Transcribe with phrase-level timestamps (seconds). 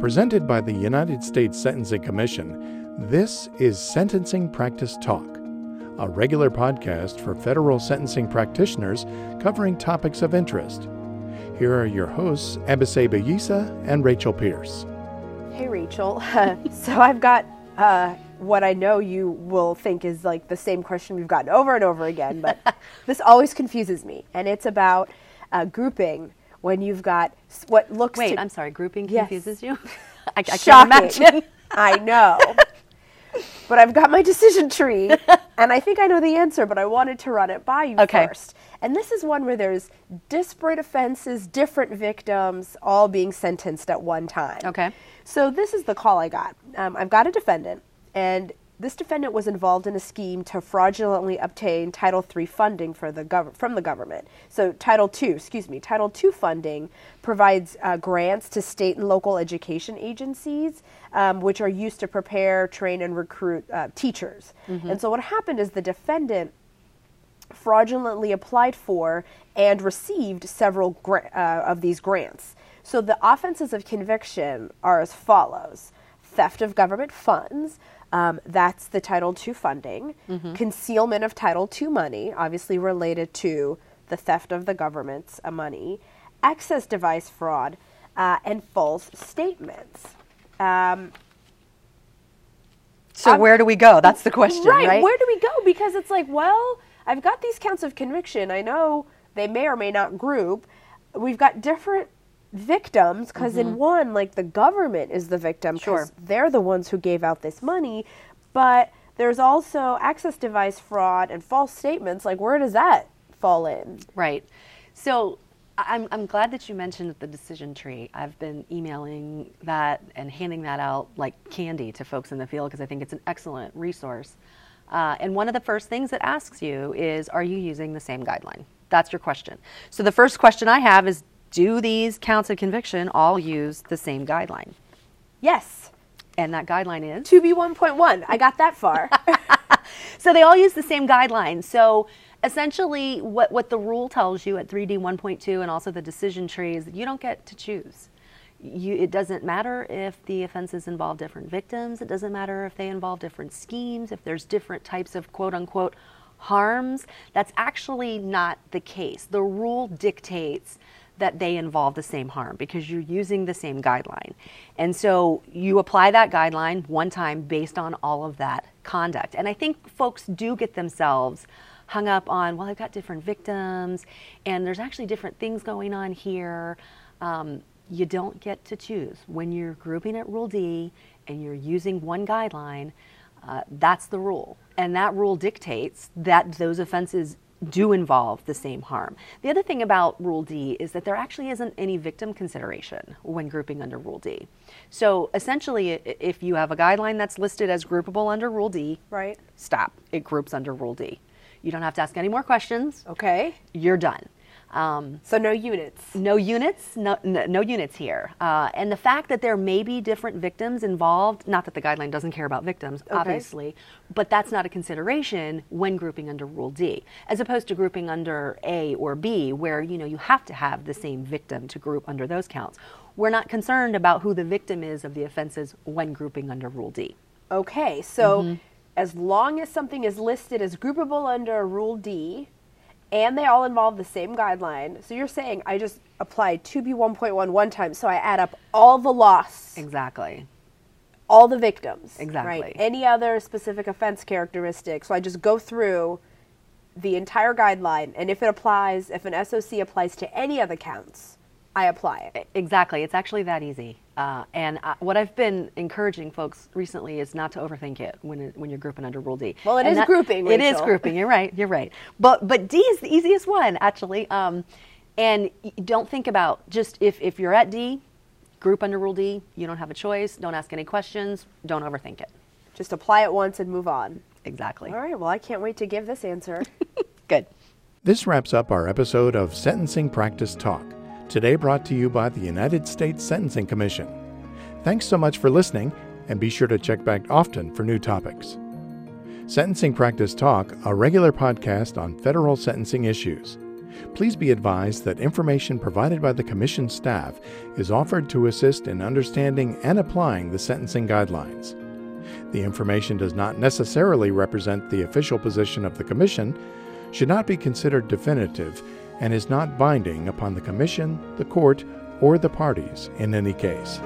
[0.00, 5.38] Presented by the United States Sentencing Commission, this is Sentencing Practice Talk,
[5.98, 9.06] a regular podcast for federal sentencing practitioners
[9.40, 10.86] covering topics of interest.
[11.58, 14.84] Here are your hosts, Abase Bayisa and Rachel Pierce.
[15.52, 16.20] Hey, Rachel.
[16.70, 17.46] so I've got
[17.78, 21.74] uh, what I know you will think is like the same question we've gotten over
[21.74, 22.58] and over again, but
[23.06, 24.26] this always confuses me.
[24.34, 25.08] And it's about
[25.52, 26.34] uh, grouping
[26.66, 27.32] when you've got
[27.68, 29.28] what looks Wait, to, I'm sorry, grouping Yes.
[29.28, 29.78] confuses you?
[30.36, 31.42] I, I can't imagine.
[31.70, 32.56] I know.
[33.68, 35.12] but I've got my decision tree,
[35.58, 37.96] and I think I know the answer, but I wanted to run it by you
[38.00, 38.26] Okay.
[38.26, 38.56] first.
[38.82, 39.90] And this is one where there's
[40.28, 44.58] disparate offenses, different victims, all being sentenced at one time.
[44.64, 44.90] Okay.
[45.22, 46.56] So this is the call I got.
[46.76, 47.80] Um, I've got a defendant,
[48.12, 53.10] and this defendant was involved in a scheme to fraudulently obtain Title III funding for
[53.10, 54.28] the gov- from the government.
[54.50, 56.90] So Title II, excuse me, Title II funding
[57.22, 60.82] provides uh, grants to state and local education agencies,
[61.14, 64.52] um, which are used to prepare, train, and recruit uh, teachers.
[64.90, 66.52] And so what happened is the defendant
[67.52, 69.24] fraudulently applied for
[69.54, 72.56] and received several gra- uh, of these grants.
[72.82, 77.78] So the offenses of conviction are as follows theft of government funds.
[78.16, 80.14] Um, that's the Title II funding.
[80.54, 86.00] Concealment of Title II money, obviously related to the theft of the government's uh, money.
[86.42, 87.76] Access device fraud,
[88.16, 90.00] uh, and false statements.
[90.58, 91.12] Um,
[93.12, 94.00] So where do we go?
[94.00, 95.02] That's the question, right?
[95.02, 95.48] Where do we go?
[95.64, 98.50] Because it's like, well, I've got these counts of conviction.
[98.50, 100.66] I know they may or may not group.
[101.14, 102.08] We've got different
[102.58, 106.16] victims because in one, like the government is the victim because Mm-hmm.
[106.18, 106.26] Sure.
[106.26, 108.04] they're the ones who gave out this money,
[108.52, 112.24] but there's also access device fraud and false statements.
[112.24, 114.00] Like, where does that fall in?
[114.14, 114.44] Right.
[114.94, 115.38] So
[115.78, 118.10] I'm, I'm glad that you mentioned the decision tree.
[118.14, 122.70] I've been emailing that and handing that out like candy to folks in the field
[122.70, 124.36] because I think it's an excellent resource.
[124.90, 128.00] Uh, and one of the first things it asks you is Are you using the
[128.00, 128.64] same guideline?
[128.88, 129.58] That's your question.
[129.90, 131.24] So the first question I have is
[131.56, 134.74] Do these counts of conviction all use the same guideline?
[135.40, 135.90] Yes,
[136.36, 137.26] And that guideline is?
[137.26, 138.26] 2B1.1.
[138.28, 139.08] I got that far.
[140.18, 141.64] So they all use the same guideline.
[141.64, 142.08] So
[142.44, 146.76] essentially, what, what the rule tells you at 3D 1.2 and also the decision tree
[146.76, 148.10] is that you don't get to choose.
[148.60, 152.02] You, it doesn't matter if the offenses involve different victims.
[152.02, 155.96] It doesn't matter if they involve different schemes, if there's different types of quote unquote
[156.36, 157.06] harms.
[157.32, 159.24] That's actually not the case.
[159.30, 160.78] The rule dictates
[161.18, 164.32] that they involve the same harm because you're using the same guideline.
[164.76, 169.34] And so you apply that guideline one time based on all of that conduct.
[169.34, 171.46] And I think folks do get themselves
[171.86, 174.04] hung up on, well, I've got different victims
[174.44, 176.76] and there's actually different things going on here.
[177.20, 179.18] Um, you don't get to choose.
[179.26, 180.92] When you're grouping at Rule D
[181.28, 182.92] and you're using one guideline,
[183.46, 184.58] uh, that's the rule.
[184.76, 187.36] And that rule dictates that those offenses
[187.70, 189.16] do involve the same harm.
[189.42, 193.48] The other thing about Rule D is that there actually isn't any victim consideration when
[193.48, 194.48] grouping under Rule D.
[194.90, 199.38] So essentially, if you have a guideline that's listed as groupable under Rule D, right?
[199.56, 199.92] stop.
[200.12, 201.20] It groups under Rule D.
[201.62, 203.04] You don't have to ask any more questions.
[203.08, 203.54] Okay.
[203.72, 204.22] You're done.
[204.70, 206.14] Um, So no units.
[206.14, 208.32] no units, no, no, no units here.
[208.40, 212.10] Uh, and the fact that there may be different victims involved, not that the guideline
[212.10, 213.74] doesn't care about victims, obviously,
[214.12, 218.58] but that's not a consideration when grouping under Rule D, as opposed to grouping under
[218.64, 222.08] A or B, where you know you have to have the same victim to group
[222.08, 222.76] under those counts.
[223.16, 226.90] We're not concerned about who the victim is of the offenses when grouping under Rule
[226.90, 227.16] D.
[227.50, 228.54] Okay, so Mm-hmm.
[228.96, 232.48] as long as something is listed as groupable under Rule D,
[233.12, 237.70] and they all involve the same guideline, so you're saying I just applied 2B1.1 one
[237.70, 240.46] time, so I add up all the loss, Exactly.
[241.28, 242.16] all the victims.
[242.18, 242.60] Exactly.
[242.62, 242.72] Right?
[242.76, 245.08] Any other specific offense characteristics.
[245.08, 246.18] So I just go through
[246.96, 250.76] the entire guideline, and if it applies, if an SOC applies to any of the
[250.76, 251.36] counts,
[251.76, 252.48] I apply it.
[252.54, 253.02] Exactly.
[253.02, 253.98] It's actually that easy.
[254.16, 258.40] Uh, and uh, what I've been encouraging folks recently is not to overthink it when
[258.40, 259.54] it, when you're grouping under Rule D.
[259.62, 261.14] Well, it And is grouping, It is grouping.
[261.14, 261.52] You're right.
[261.54, 261.92] You're right.
[262.18, 264.28] But but D is the easiest one actually.
[264.30, 264.64] Um,
[265.18, 265.50] and
[265.84, 268.00] don't think about just if if you're at D,
[268.58, 269.42] group under Rule D.
[269.54, 270.36] You don't have a choice.
[270.36, 271.46] Don't ask any questions.
[271.66, 272.30] Don't overthink it.
[272.74, 274.20] Just apply it once and move on.
[274.46, 274.90] Exactly.
[274.90, 276.62] All right, well, I can't wait to give this answer.
[277.28, 277.46] Good.
[278.04, 280.84] This wraps up our episode of Sentencing Practice Talk,
[281.28, 284.08] today brought to you by the United States Sentencing Commission.
[284.82, 285.92] Thanks so much for listening,
[286.28, 288.58] and be sure to check back often for new topics.
[289.46, 293.58] Sentencing Practice Talk, a regular podcast on federal sentencing issues.
[294.14, 297.40] Please be advised that information provided by the Commission staff
[297.76, 301.74] is offered to assist in understanding and applying the sentencing guidelines.
[302.52, 306.58] The information does not necessarily represent the official position of the Commission,
[307.12, 308.82] should not be considered definitive,
[309.20, 311.84] and is not binding upon the Commission, the Court,
[312.20, 314.00] or the parties in any case.